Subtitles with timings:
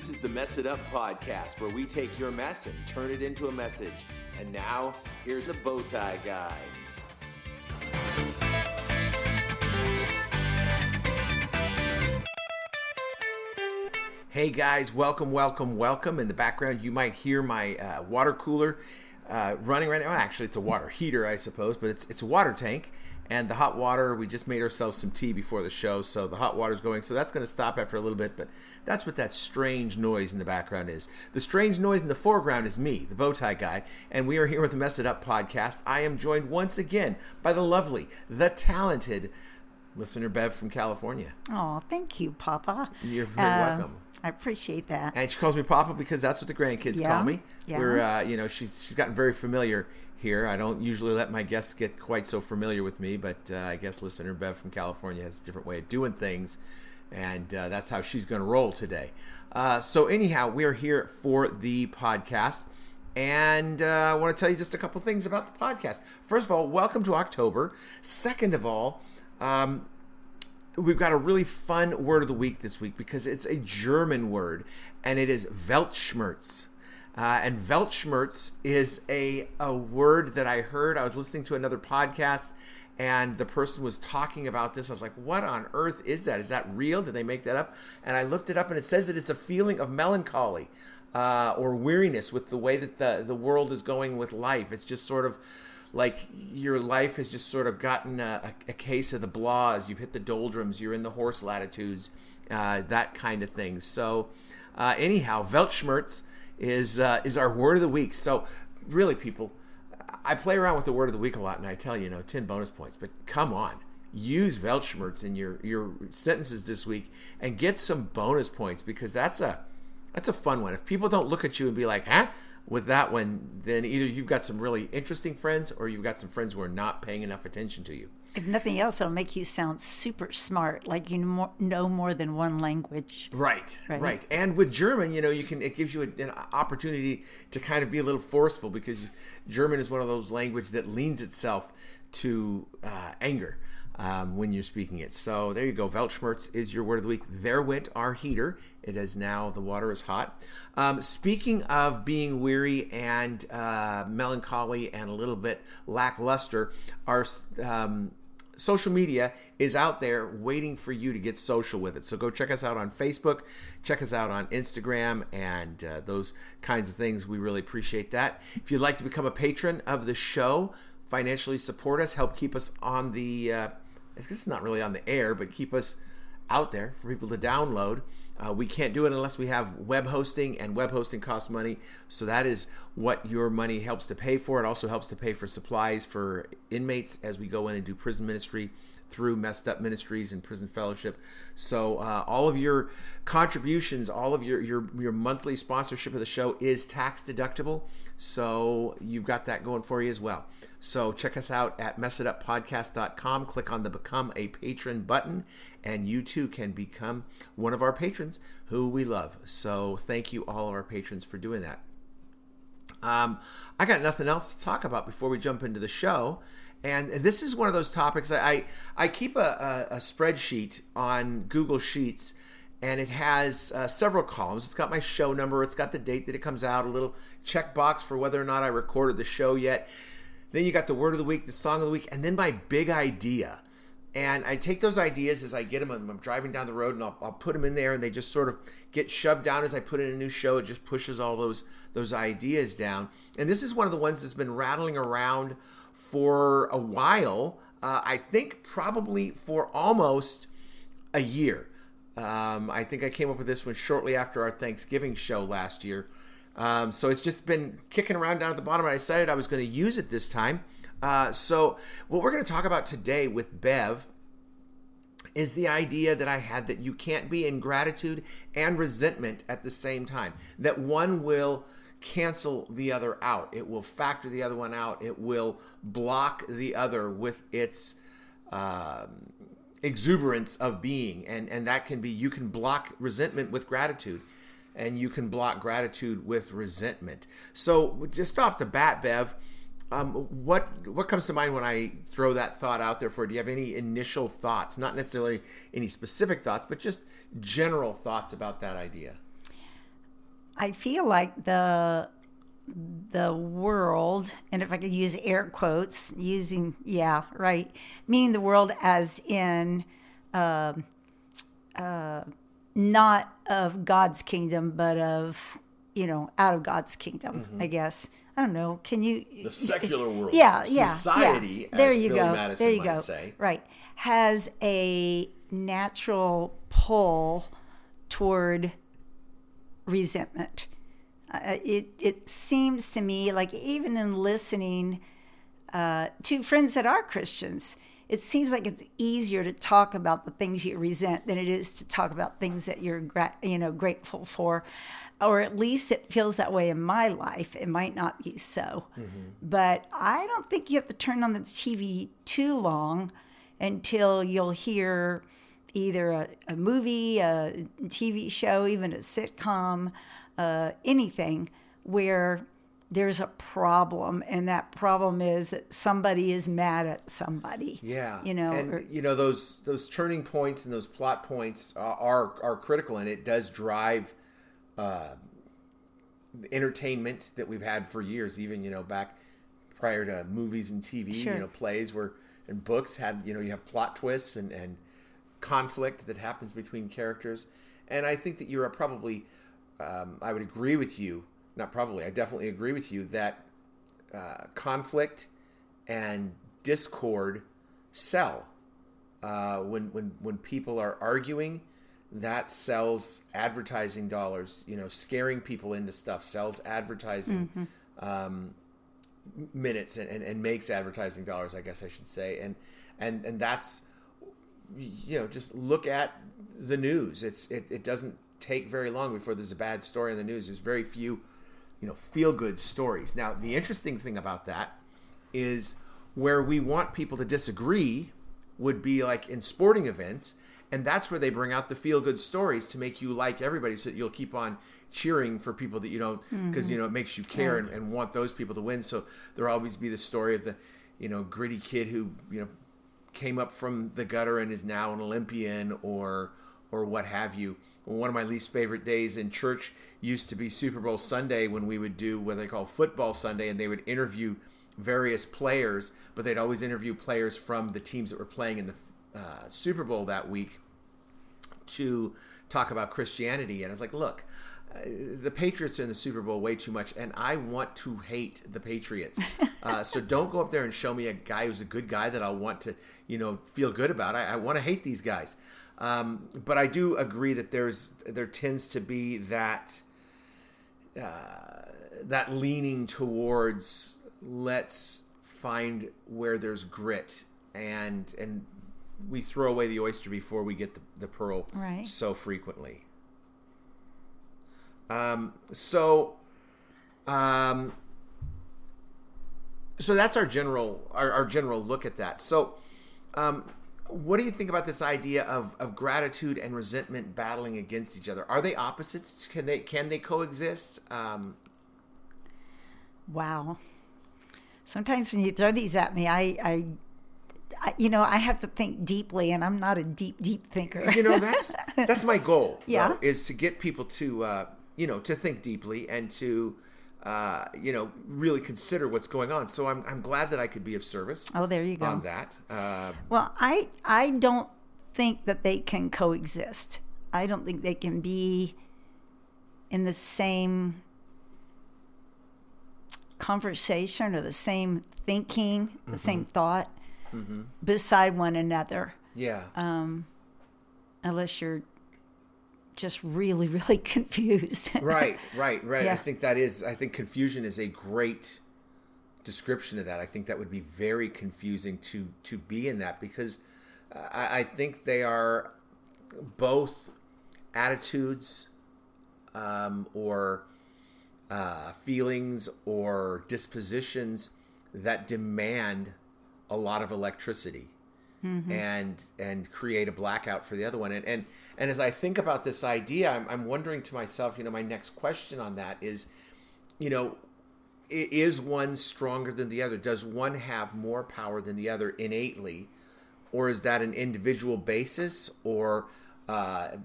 [0.00, 3.20] This is the Mess It Up podcast where we take your mess and turn it
[3.20, 4.06] into a message.
[4.38, 4.94] And now,
[5.26, 6.56] here's the Bowtie Guy.
[14.30, 16.18] Hey guys, welcome, welcome, welcome.
[16.18, 18.78] In the background, you might hear my uh, water cooler
[19.28, 20.12] uh, running right now.
[20.12, 22.90] Actually, it's a water heater, I suppose, but it's it's a water tank.
[23.30, 26.36] And the hot water, we just made ourselves some tea before the show, so the
[26.36, 27.02] hot water's going.
[27.02, 28.48] So that's going to stop after a little bit, but
[28.84, 31.08] that's what that strange noise in the background is.
[31.32, 34.48] The strange noise in the foreground is me, the bow tie guy, and we are
[34.48, 35.80] here with the Mess It Up podcast.
[35.86, 39.30] I am joined once again by the lovely, the talented
[39.94, 41.32] listener Bev from California.
[41.52, 42.90] Oh, thank you, Papa.
[43.02, 43.96] You're very uh, welcome.
[44.22, 45.12] I appreciate that.
[45.16, 47.40] And she calls me Papa because that's what the grandkids yeah, call me.
[47.66, 47.78] Yeah.
[47.78, 49.86] We're, uh, you know, she's she's gotten very familiar
[50.20, 50.46] here.
[50.46, 53.76] I don't usually let my guests get quite so familiar with me, but uh, I
[53.76, 56.58] guess listener Bev from California has a different way of doing things,
[57.10, 59.10] and uh, that's how she's going to roll today.
[59.52, 62.64] Uh, so anyhow, we are here for the podcast.
[63.16, 66.00] And uh, I want to tell you just a couple things about the podcast.
[66.22, 67.72] First of all, welcome to October.
[68.02, 69.02] Second of all,
[69.40, 69.86] um,
[70.76, 74.30] we've got a really fun word of the week this week because it's a German
[74.30, 74.64] word
[75.02, 76.66] and it is Weltschmerz.
[77.16, 80.96] Uh, and Weltschmerz is a, a word that I heard.
[80.96, 82.52] I was listening to another podcast
[82.98, 84.90] and the person was talking about this.
[84.90, 86.38] I was like, what on earth is that?
[86.38, 87.00] Is that real?
[87.02, 87.74] Did they make that up?
[88.04, 90.68] And I looked it up and it says that it's a feeling of melancholy
[91.14, 94.70] uh, or weariness with the way that the, the world is going with life.
[94.70, 95.38] It's just sort of
[95.92, 99.88] like your life has just sort of gotten a, a, case of the blahs.
[99.88, 100.80] You've hit the doldrums.
[100.80, 102.10] You're in the horse latitudes,
[102.50, 103.80] uh, that kind of thing.
[103.80, 104.28] So,
[104.76, 106.24] uh, anyhow, Weltschmerz
[106.60, 108.14] is uh, is our word of the week.
[108.14, 108.44] So,
[108.88, 109.50] really, people,
[110.24, 112.04] I play around with the word of the week a lot, and I tell you,
[112.04, 112.96] you know, ten bonus points.
[112.96, 113.74] But come on,
[114.12, 119.40] use Weltschmerz in your your sentences this week and get some bonus points because that's
[119.40, 119.60] a
[120.12, 120.74] that's a fun one.
[120.74, 122.28] If people don't look at you and be like, "Huh,"
[122.66, 126.28] with that one, then either you've got some really interesting friends or you've got some
[126.28, 128.10] friends who are not paying enough attention to you.
[128.34, 131.18] If nothing else, it'll make you sound super smart, like you
[131.58, 133.28] know more than one language.
[133.32, 134.26] Right, right, right.
[134.30, 137.90] And with German, you know, you can it gives you an opportunity to kind of
[137.90, 139.10] be a little forceful because
[139.48, 141.72] German is one of those languages that leans itself
[142.12, 143.58] to uh, anger
[144.00, 145.12] um, when you're speaking it.
[145.12, 145.88] So there you go.
[145.88, 147.22] Weltschmerz is your word of the week.
[147.28, 148.56] There went our heater.
[148.82, 150.42] It is now, the water is hot.
[150.74, 156.72] Um, speaking of being weary and uh, melancholy and a little bit lackluster,
[157.06, 157.26] our
[157.62, 158.12] um,
[158.60, 162.04] social media is out there waiting for you to get social with it.
[162.04, 163.40] So go check us out on Facebook,
[163.82, 167.26] check us out on Instagram, and uh, those kinds of things.
[167.26, 168.40] We really appreciate that.
[168.54, 170.72] If you'd like to become a patron of the show,
[171.08, 173.68] financially support us, help keep us on the uh,
[174.16, 175.96] it's not really on the air, but keep us
[176.48, 178.02] out there for people to download.
[178.40, 181.76] Uh, we can't do it unless we have web hosting, and web hosting costs money.
[182.08, 184.62] So that is what your money helps to pay for.
[184.62, 187.94] It also helps to pay for supplies for inmates as we go in and do
[187.94, 188.70] prison ministry
[189.10, 191.18] through Messed Up Ministries and Prison Fellowship.
[191.54, 192.90] So uh, all of your
[193.24, 197.82] contributions, all of your, your your monthly sponsorship of the show is tax deductible.
[198.16, 200.46] So you've got that going for you as well.
[200.80, 203.46] So check us out at messituppodcast.com.
[203.46, 205.44] Click on the Become a Patron button,
[205.84, 207.24] and you too can become
[207.54, 209.36] one of our patrons who we love.
[209.44, 211.80] So thank you, all of our patrons, for doing that.
[213.02, 213.38] Um,
[213.78, 216.40] I got nothing else to talk about before we jump into the show.
[216.82, 218.64] And this is one of those topics I,
[218.96, 222.32] I keep a, a, a spreadsheet on Google Sheets
[222.82, 224.64] and it has uh, several columns.
[224.64, 227.14] It's got my show number, it's got the date that it comes out, a little
[227.44, 229.86] checkbox for whether or not I recorded the show yet.
[230.52, 232.34] Then you got the word of the week, the song of the week, and then
[232.34, 233.62] my big idea.
[234.14, 235.90] And I take those ideas as I get them.
[235.90, 238.32] I'm driving down the road, and I'll, I'll put them in there, and they just
[238.32, 238.56] sort of
[238.90, 240.58] get shoved down as I put in a new show.
[240.58, 243.08] It just pushes all those those ideas down.
[243.38, 245.56] And this is one of the ones that's been rattling around
[245.92, 247.58] for a while.
[247.82, 250.46] Uh, I think probably for almost
[251.12, 251.68] a year.
[252.16, 255.84] Um, I think I came up with this one shortly after our Thanksgiving show last
[255.84, 256.08] year.
[256.60, 258.84] Um, so it's just been kicking around down at the bottom.
[258.84, 260.62] I decided I was going to use it this time.
[261.02, 261.78] Uh, so
[262.08, 264.06] what we're going to talk about today with Bev
[265.34, 268.22] is the idea that I had that you can't be in gratitude
[268.54, 270.34] and resentment at the same time.
[270.58, 271.64] That one will
[272.02, 273.48] cancel the other out.
[273.52, 275.02] It will factor the other one out.
[275.02, 277.94] It will block the other with its
[278.52, 279.32] um,
[279.82, 284.20] exuberance of being, and and that can be you can block resentment with gratitude
[284.74, 287.26] and you can block gratitude with resentment.
[287.52, 289.34] So, just off the bat, Bev,
[289.92, 290.12] um,
[290.44, 293.26] what what comes to mind when I throw that thought out there for?
[293.26, 294.78] Do you have any initial thoughts?
[294.78, 295.40] Not necessarily
[295.74, 297.02] any specific thoughts, but just
[297.40, 299.14] general thoughts about that idea.
[300.56, 302.08] I feel like the
[303.10, 307.70] the world, and if I could use air quotes, using yeah, right,
[308.06, 309.84] meaning the world as in
[310.32, 310.74] uh,
[311.74, 312.22] uh,
[312.80, 315.58] not of God's kingdom, but of
[315.94, 317.46] you know out of God's kingdom.
[317.58, 318.80] I guess I don't know.
[318.84, 320.34] Can you The secular world.
[320.34, 321.76] yeah, yeah, Society, yeah.
[321.76, 322.32] There as you Billy go.
[322.32, 323.00] Madison there you might go.
[323.00, 323.34] say.
[323.38, 323.62] Right,
[323.96, 327.46] has a natural pull
[328.08, 328.72] toward
[329.86, 330.66] resentment.
[331.32, 335.00] Uh, it it seems to me like even in listening
[335.72, 337.76] uh, to friends that are Christians,
[338.10, 341.72] it seems like it's easier to talk about the things you resent than it is
[341.74, 344.64] to talk about things that you're gra- you know grateful for,
[345.20, 347.54] or at least it feels that way in my life.
[347.54, 348.86] It might not be so,
[349.40, 353.12] but I don't think you have to turn on the TV too long
[353.60, 355.22] until you'll hear
[355.72, 359.92] either a, a movie, a TV show, even a sitcom,
[360.36, 361.48] uh, anything
[361.84, 362.44] where
[362.90, 367.78] there's a problem, and that problem is that somebody is mad at somebody.
[367.82, 371.74] Yeah, you know, and or- you know those those turning points and those plot points
[371.76, 374.12] are are, critical, and it does drive
[374.76, 375.10] uh,
[376.52, 378.38] entertainment that we've had for years.
[378.38, 379.16] Even you know back
[379.78, 381.34] prior to movies and TV, Sure.
[381.34, 382.12] you know plays where
[382.48, 384.76] and books had you know you have plot twists and and
[385.40, 387.46] conflict that happens between characters,
[387.88, 389.24] and I think that you're probably
[389.78, 391.24] um, I would agree with you.
[391.56, 393.44] Not probably, I definitely agree with you that
[394.14, 395.26] uh, conflict
[395.86, 396.32] and
[396.62, 397.42] discord
[397.92, 398.46] sell.
[399.22, 401.60] Uh, when when when people are arguing,
[402.10, 404.64] that sells advertising dollars.
[404.66, 407.68] You know, scaring people into stuff sells advertising
[407.98, 408.54] um,
[409.52, 411.54] minutes and, and, and makes advertising dollars.
[411.54, 412.54] I guess I should say, and
[412.98, 413.82] and and that's
[414.76, 416.12] you know just look at
[416.58, 417.22] the news.
[417.22, 420.46] It's it, it doesn't take very long before there's a bad story in the news.
[420.46, 421.20] There's very few
[421.80, 423.16] you know feel good stories.
[423.16, 424.78] Now the interesting thing about that
[425.32, 425.76] is
[426.14, 428.10] where we want people to disagree
[428.58, 430.36] would be like in sporting events
[430.72, 433.74] and that's where they bring out the feel good stories to make you like everybody
[433.76, 434.56] so that you'll keep on
[434.92, 437.40] cheering for people that you don't because you know it makes you mm-hmm.
[437.40, 438.82] care and, and want those people to win.
[438.82, 439.04] So
[439.34, 440.56] there'll always be the story of the
[440.98, 442.48] you know gritty kid who you know
[443.12, 446.30] came up from the gutter and is now an olympian or
[446.72, 450.48] or what have you one of my least favorite days in church used to be
[450.48, 453.82] super bowl sunday when we would do what they call football sunday and they would
[453.86, 454.36] interview
[454.78, 458.74] various players but they'd always interview players from the teams that were playing in the
[459.14, 460.60] uh, super bowl that week
[461.66, 462.14] to
[462.48, 464.24] talk about christianity and i was like look
[464.74, 464.78] uh,
[465.20, 468.42] the Patriots are in the Super Bowl way too much, and I want to hate
[468.50, 469.20] the Patriots.
[469.62, 472.08] Uh, so don't go up there and show me a guy who's a good guy
[472.08, 472.74] that I'll want to,
[473.06, 474.14] you know, feel good about.
[474.14, 475.36] I, I want to hate these guys.
[475.80, 479.80] Um, but I do agree that there's there tends to be that
[481.00, 481.62] uh,
[482.02, 487.24] that leaning towards let's find where there's grit
[487.54, 488.44] and and
[489.08, 491.86] we throw away the oyster before we get the, the pearl Right.
[491.86, 492.82] so frequently.
[494.90, 496.14] Um, so,
[497.06, 497.72] um,
[499.78, 502.20] so that's our general our, our general look at that.
[502.20, 502.54] So,
[503.14, 503.44] um,
[503.92, 508.08] what do you think about this idea of, of gratitude and resentment battling against each
[508.08, 508.24] other?
[508.30, 509.26] Are they opposites?
[509.26, 510.80] Can they can they coexist?
[510.90, 511.36] Um,
[513.12, 513.58] Wow.
[514.64, 516.66] Sometimes when you throw these at me, I, I,
[517.60, 520.90] I, you know, I have to think deeply, and I'm not a deep, deep thinker.
[520.92, 522.60] you know that's that's my goal.
[522.66, 522.88] Yeah.
[522.88, 526.56] though, is to get people to uh, you know to think deeply and to
[527.02, 529.48] uh, you know really consider what's going on.
[529.48, 531.30] So I'm I'm glad that I could be of service.
[531.34, 531.86] Oh, there you go.
[531.86, 534.48] On that, uh, Well, I I don't
[534.94, 536.80] think that they can coexist.
[537.12, 538.54] I don't think they can be
[539.70, 540.82] in the same
[543.18, 546.70] conversation or the same thinking, the same thought
[547.64, 550.06] beside one another, yeah, Um,
[551.02, 551.62] unless you're
[552.80, 554.70] just really, really confused.
[554.80, 555.88] right, right, right.
[555.88, 556.62] I think that is.
[556.62, 558.40] I think confusion is a great
[559.24, 560.00] description of that.
[560.00, 563.40] I think that would be very confusing to to be in that because
[563.94, 565.52] uh, I, I think they are
[566.36, 566.90] both
[567.54, 568.48] attitudes
[569.34, 570.42] um, or
[571.30, 574.30] uh, feelings or dispositions
[574.74, 575.92] that demand
[576.48, 577.68] a lot of electricity
[578.50, 580.92] and and create a blackout for the other one.
[580.92, 581.24] And and,
[581.56, 584.62] and as I think about this idea I'm, I'm wondering to myself you know my
[584.62, 586.08] next question on that is
[586.78, 587.16] you know
[587.90, 589.76] is one stronger than the other?
[589.76, 592.68] Does one have more power than the other innately?
[593.32, 595.30] Or is that an individual basis?
[595.44, 595.86] Or
[596.28, 596.76] uh,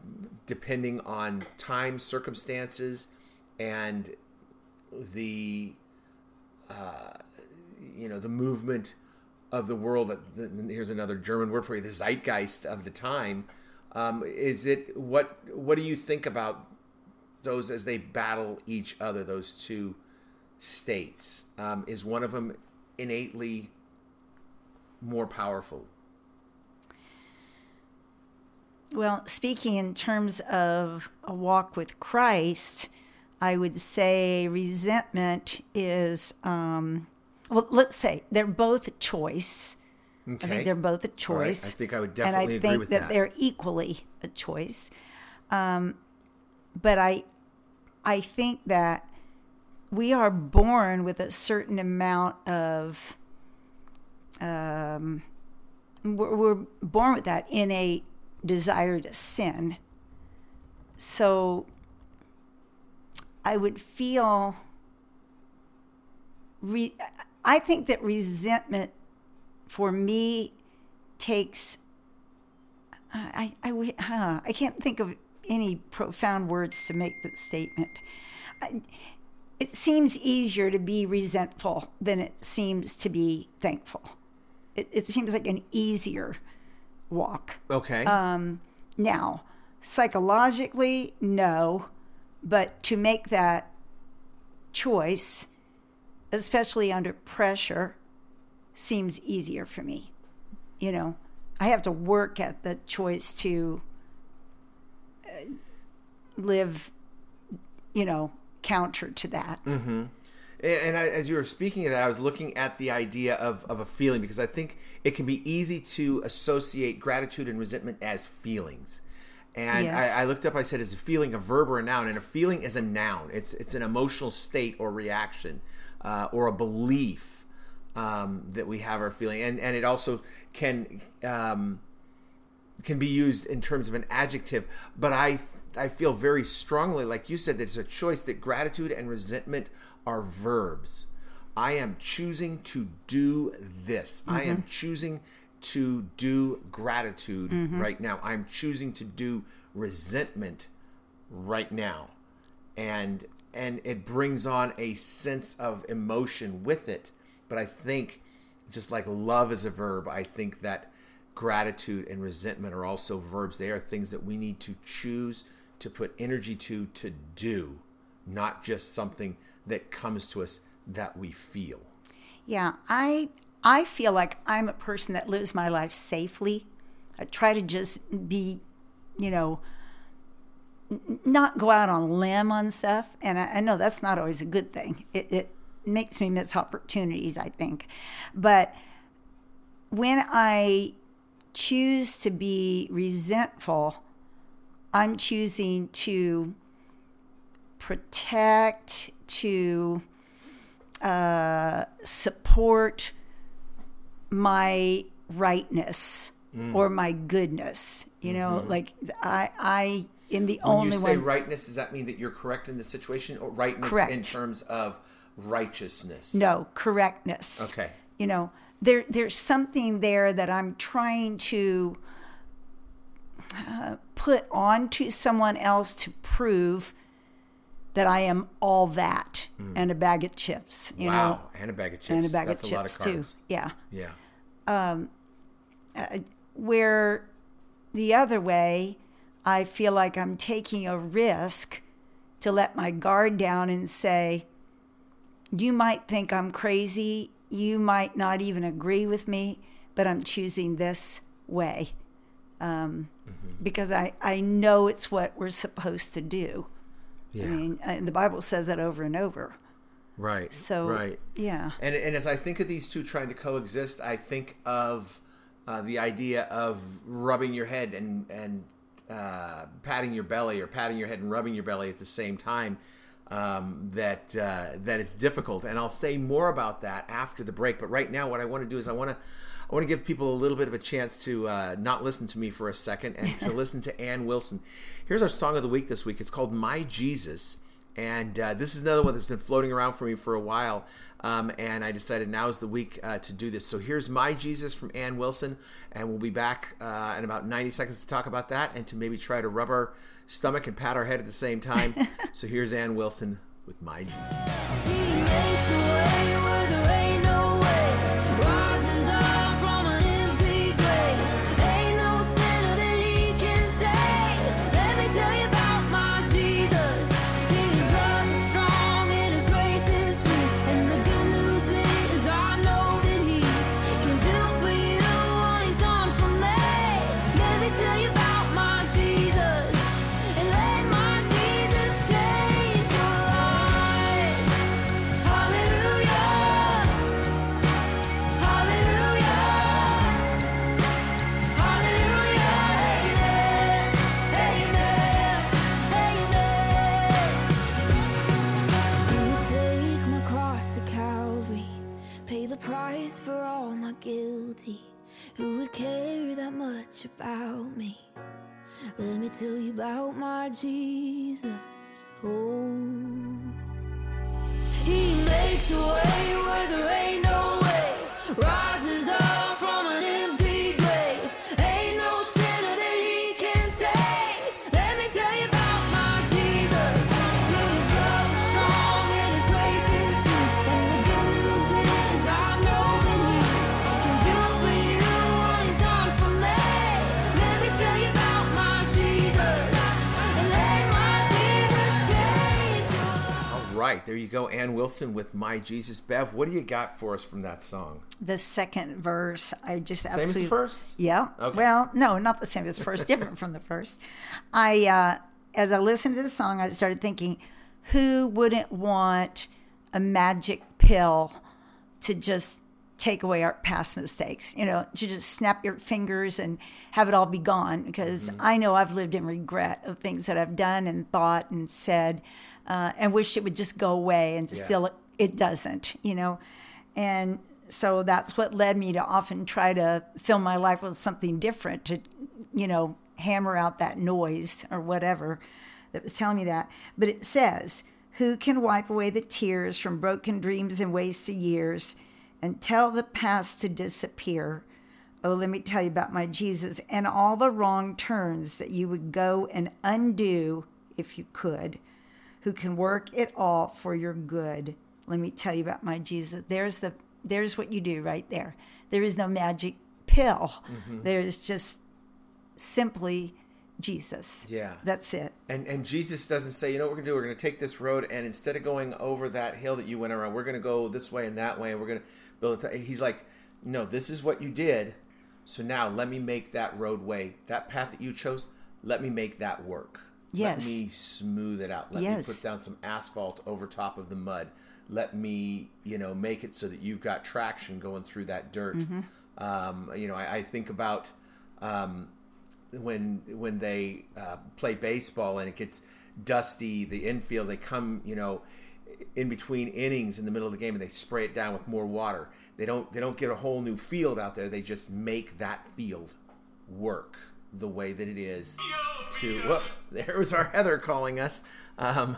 [0.47, 3.07] depending on time circumstances
[3.59, 4.15] and
[5.13, 5.73] the
[6.69, 7.11] uh,
[7.95, 8.95] you know the movement
[9.55, 10.15] of the world.
[10.67, 13.45] Here's another German word for you: the zeitgeist of the time.
[13.93, 15.39] Um, is it what?
[15.55, 16.67] What do you think about
[17.43, 19.23] those as they battle each other?
[19.23, 19.95] Those two
[20.59, 21.45] states.
[21.57, 22.57] Um, is one of them
[22.97, 23.69] innately
[25.01, 25.85] more powerful?
[28.91, 32.89] Well, speaking in terms of a walk with Christ,
[33.41, 37.07] I would say resentment is, um,
[37.49, 39.77] well, let's say they're both a choice.
[40.27, 40.45] Okay.
[40.45, 41.65] I think they're both a choice.
[41.65, 41.73] Right.
[41.73, 43.09] I think I would and I definitely agree think with that, that.
[43.09, 44.89] they're equally a choice.
[45.51, 45.95] Um,
[46.81, 47.23] but I,
[48.03, 49.07] I think that
[49.91, 53.15] we are born with a certain amount of,
[54.41, 55.21] um,
[56.03, 58.03] we're, we're born with that innate
[58.43, 59.77] desire to sin.
[60.97, 61.67] So
[63.43, 64.55] I would feel,
[66.61, 66.95] re-
[67.45, 68.91] I think that resentment
[69.67, 70.51] for me
[71.19, 71.77] takes,
[73.13, 75.15] I, I, I, huh, I can't think of
[75.47, 77.91] any profound words to make that statement.
[78.61, 78.81] I,
[79.59, 84.01] it seems easier to be resentful than it seems to be thankful.
[84.75, 86.35] It, it seems like an easier
[87.09, 87.57] walk.
[87.69, 88.03] okay.
[88.05, 88.59] Um,
[88.97, 89.43] now,
[89.81, 91.87] psychologically, no,
[92.43, 93.71] but to make that
[94.73, 95.47] choice,
[96.35, 97.95] especially under pressure,
[98.73, 100.11] seems easier for me.
[100.79, 101.15] You know,
[101.59, 103.81] I have to work at the choice to
[105.25, 105.45] uh,
[106.37, 106.91] live,
[107.93, 109.59] you know, counter to that.
[109.65, 113.65] And I, as you were speaking of that, I was looking at the idea of,
[113.65, 117.97] of a feeling because I think it can be easy to associate gratitude and resentment
[118.01, 119.01] as feelings.
[119.53, 120.11] And Yes.
[120.13, 122.07] I, I looked up, I said, is a feeling a verb or a noun?
[122.07, 123.29] And a feeling is a noun.
[123.31, 125.61] It's it's an emotional state or reaction
[126.05, 127.45] uh, or a belief
[127.95, 129.41] um, that we have our feeling.
[129.41, 130.21] And and it also
[130.53, 131.81] can um,
[132.83, 134.65] can be used in terms of an adjective,
[134.97, 135.39] but I
[135.75, 139.69] I feel very strongly, like you said, that it's a choice that gratitude and resentment
[140.07, 141.07] are verbs.
[141.57, 143.53] I am choosing to do
[143.85, 144.23] this.
[144.27, 145.21] I am choosing
[145.61, 148.19] to do gratitude right now.
[148.21, 149.43] I'm choosing to do
[149.73, 150.67] resentment
[151.29, 152.09] right now.
[152.77, 157.11] And and it brings on a sense of emotion with it.
[157.47, 158.21] But I think
[158.69, 160.91] just like love is a verb, I think that
[161.33, 163.57] gratitude and resentment are also verbs.
[163.57, 165.43] They are things that we need to choose
[165.79, 167.79] to put energy to to do,
[168.25, 171.81] not just something that comes to us that we feel.
[172.45, 173.29] Yeah, I
[173.63, 176.65] I feel like I'm a person that lives my life safely.
[177.17, 178.61] I try to just be,
[179.17, 179.59] you know,
[181.25, 184.41] not go out on a limb on stuff, and I, I know that's not always
[184.41, 185.05] a good thing.
[185.13, 185.49] It, it
[185.85, 187.87] makes me miss opportunities, I think,
[188.33, 188.73] but
[189.89, 190.93] when I
[191.53, 194.03] choose to be resentful,
[194.93, 196.53] I'm choosing to
[197.79, 200.01] protect, to
[201.01, 203.11] uh, support
[204.29, 206.31] my rightness
[206.73, 208.05] or my goodness.
[208.21, 210.67] You know, like I, I am the Mm.
[210.67, 211.25] When only you say one.
[211.25, 214.99] rightness, does that mean that you're correct in the situation, or rightness in terms of
[215.37, 216.33] righteousness?
[216.33, 217.71] no correctness.
[217.73, 217.91] Okay.
[218.17, 218.51] You know,
[218.81, 221.97] there there's something there that I'm trying to
[223.67, 226.93] uh, put onto someone else to prove
[227.93, 230.91] that I am all that and a bag of chips.
[230.97, 231.31] You know, Mm.
[231.31, 232.09] wow, and a bag of chips.
[232.11, 233.23] and a bag That's of a lot chips of too.
[233.47, 233.71] Yeah.
[233.91, 234.11] Yeah.
[236.55, 237.25] where
[237.93, 238.97] the other way,
[239.45, 241.81] I feel like I'm taking a risk
[242.41, 244.45] to let my guard down and say,
[245.55, 247.31] You might think I'm crazy.
[247.49, 249.59] You might not even agree with me,
[249.93, 251.91] but I'm choosing this way
[252.59, 253.09] um,
[253.61, 256.65] because I, I know it's what we're supposed to do.
[257.31, 257.45] Yeah.
[257.45, 259.55] I mean, uh, the Bible says it over and over.
[260.17, 260.51] right.
[260.51, 261.19] So, right.
[261.35, 261.71] yeah.
[261.81, 265.19] And, and as I think of these two trying to coexist, I think of
[265.67, 268.63] uh, the idea of rubbing your head and and
[269.09, 272.37] uh, patting your belly, or patting your head and rubbing your belly at the same
[272.37, 272.77] time.
[273.27, 277.79] Um, that uh, that it's difficult, and I'll say more about that after the break.
[277.79, 279.17] But right now, what I want to do is I want to
[279.69, 282.27] I want to give people a little bit of a chance to uh, not listen
[282.27, 284.59] to me for a second and to listen to Ann Wilson.
[285.07, 286.21] Here's our song of the week this week.
[286.21, 287.57] It's called "My Jesus."
[287.95, 290.85] And uh, this is another one that's been floating around for me for a while.
[291.21, 293.65] Um, and I decided now is the week uh, to do this.
[293.65, 295.57] So here's My Jesus from Ann Wilson.
[295.91, 298.95] And we'll be back uh, in about 90 seconds to talk about that and to
[298.95, 299.93] maybe try to rub our
[300.27, 301.95] stomach and pat our head at the same time.
[302.33, 306.44] so here's Ann Wilson with My Jesus.
[357.05, 357.97] About me?
[358.97, 361.51] Let me tell you about my Jesus.
[362.23, 362.75] Oh,
[364.83, 367.54] He makes a way where there ain't no
[394.15, 394.47] there you go.
[394.47, 395.99] Ann Wilson with My Jesus.
[395.99, 397.99] Bev, what do you got for us from that song?
[398.21, 400.43] The second verse, I just Same absolutely.
[400.43, 400.93] as the first?
[400.95, 401.27] Yeah.
[401.37, 401.57] Okay.
[401.57, 403.99] Well, no, not the same as the first, different from the first.
[404.53, 405.17] I, uh,
[405.53, 407.39] as I listened to the song, I started thinking,
[407.91, 409.49] who wouldn't want
[409.91, 411.33] a magic pill
[411.99, 412.59] to just
[412.97, 414.55] take away our past mistakes?
[414.55, 416.57] You know, to just snap your fingers and
[416.91, 417.83] have it all be gone.
[417.83, 421.69] Because I know I've lived in regret of things that I've done and thought and
[421.69, 422.21] said,
[422.67, 424.37] uh, and wish it would just go away.
[424.37, 424.63] And Yeah.
[424.63, 425.95] still, it doesn't.
[426.03, 426.39] You know,
[426.95, 431.39] and so that's what led me to often try to fill my life with something
[431.39, 431.99] different to
[432.53, 435.39] you know hammer out that noise or whatever
[435.91, 439.99] that was telling me that but it says who can wipe away the tears from
[439.99, 441.95] broken dreams and wasted years
[442.41, 444.63] and tell the past to disappear
[445.23, 448.87] oh let me tell you about my jesus and all the wrong turns that you
[448.87, 450.65] would go and undo
[450.97, 451.79] if you could
[452.45, 454.75] who can work it all for your good.
[455.07, 456.43] Let me tell you about my Jesus.
[456.47, 458.55] There's the there's what you do right there.
[458.91, 460.53] There is no magic pill.
[460.71, 461.01] Mm-hmm.
[461.01, 461.79] There's just
[462.55, 463.33] simply
[463.79, 464.45] Jesus.
[464.47, 464.75] Yeah.
[464.83, 465.33] That's it.
[465.49, 467.15] And and Jesus doesn't say, you know what we're gonna do?
[467.15, 470.13] We're gonna take this road, and instead of going over that hill that you went
[470.13, 472.01] around, we're gonna go this way and that way, and we're gonna
[472.41, 472.81] build it.
[472.81, 473.25] He's like,
[473.63, 474.93] no, this is what you did.
[475.45, 478.49] So now let me make that roadway, that path that you chose.
[478.83, 480.01] Let me make that work.
[480.31, 480.67] Yes.
[480.67, 481.93] Let me smooth it out.
[481.93, 484.49] Let me put down some asphalt over top of the mud.
[484.89, 488.77] Let me, you know, make it so that you've got traction going through that dirt.
[488.77, 488.99] Mm-hmm.
[489.37, 491.11] Um, you know, I, I think about
[491.61, 492.09] um,
[492.71, 495.81] when when they uh, play baseball and it gets
[496.23, 498.41] dusty, the infield, they come, you know,
[499.15, 501.67] in between innings in the middle of the game and they spray it down with
[501.67, 502.29] more water.
[502.57, 504.49] They don't they don't get a whole new field out there.
[504.49, 506.13] They just make that field
[506.69, 507.17] work
[507.57, 508.57] the way that it is
[509.19, 511.43] to whoop, there was our Heather calling us.
[511.77, 512.17] Um,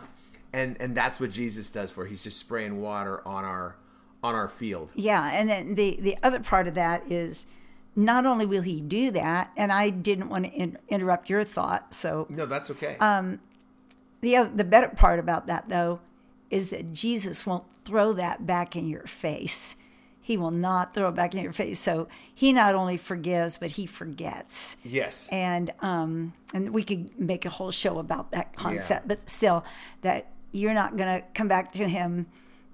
[0.52, 2.06] and and that's what Jesus does for.
[2.06, 3.76] He's just spraying water on our
[4.22, 4.90] on our field.
[4.94, 7.46] Yeah, and then the the other part of that is
[7.94, 11.92] not only will he do that, and I didn't want to in, interrupt your thought,
[11.92, 12.96] so No, that's okay.
[14.20, 16.00] the the better part about that though
[16.50, 19.76] is that Jesus won't throw that back in your face.
[20.28, 21.80] He will not throw it back in your face.
[21.80, 24.76] So he not only forgives, but he forgets.
[24.84, 25.26] yes.
[25.32, 29.64] And um, and we could make a whole show about that concept, but still,
[30.02, 32.26] that you're not going to come back to him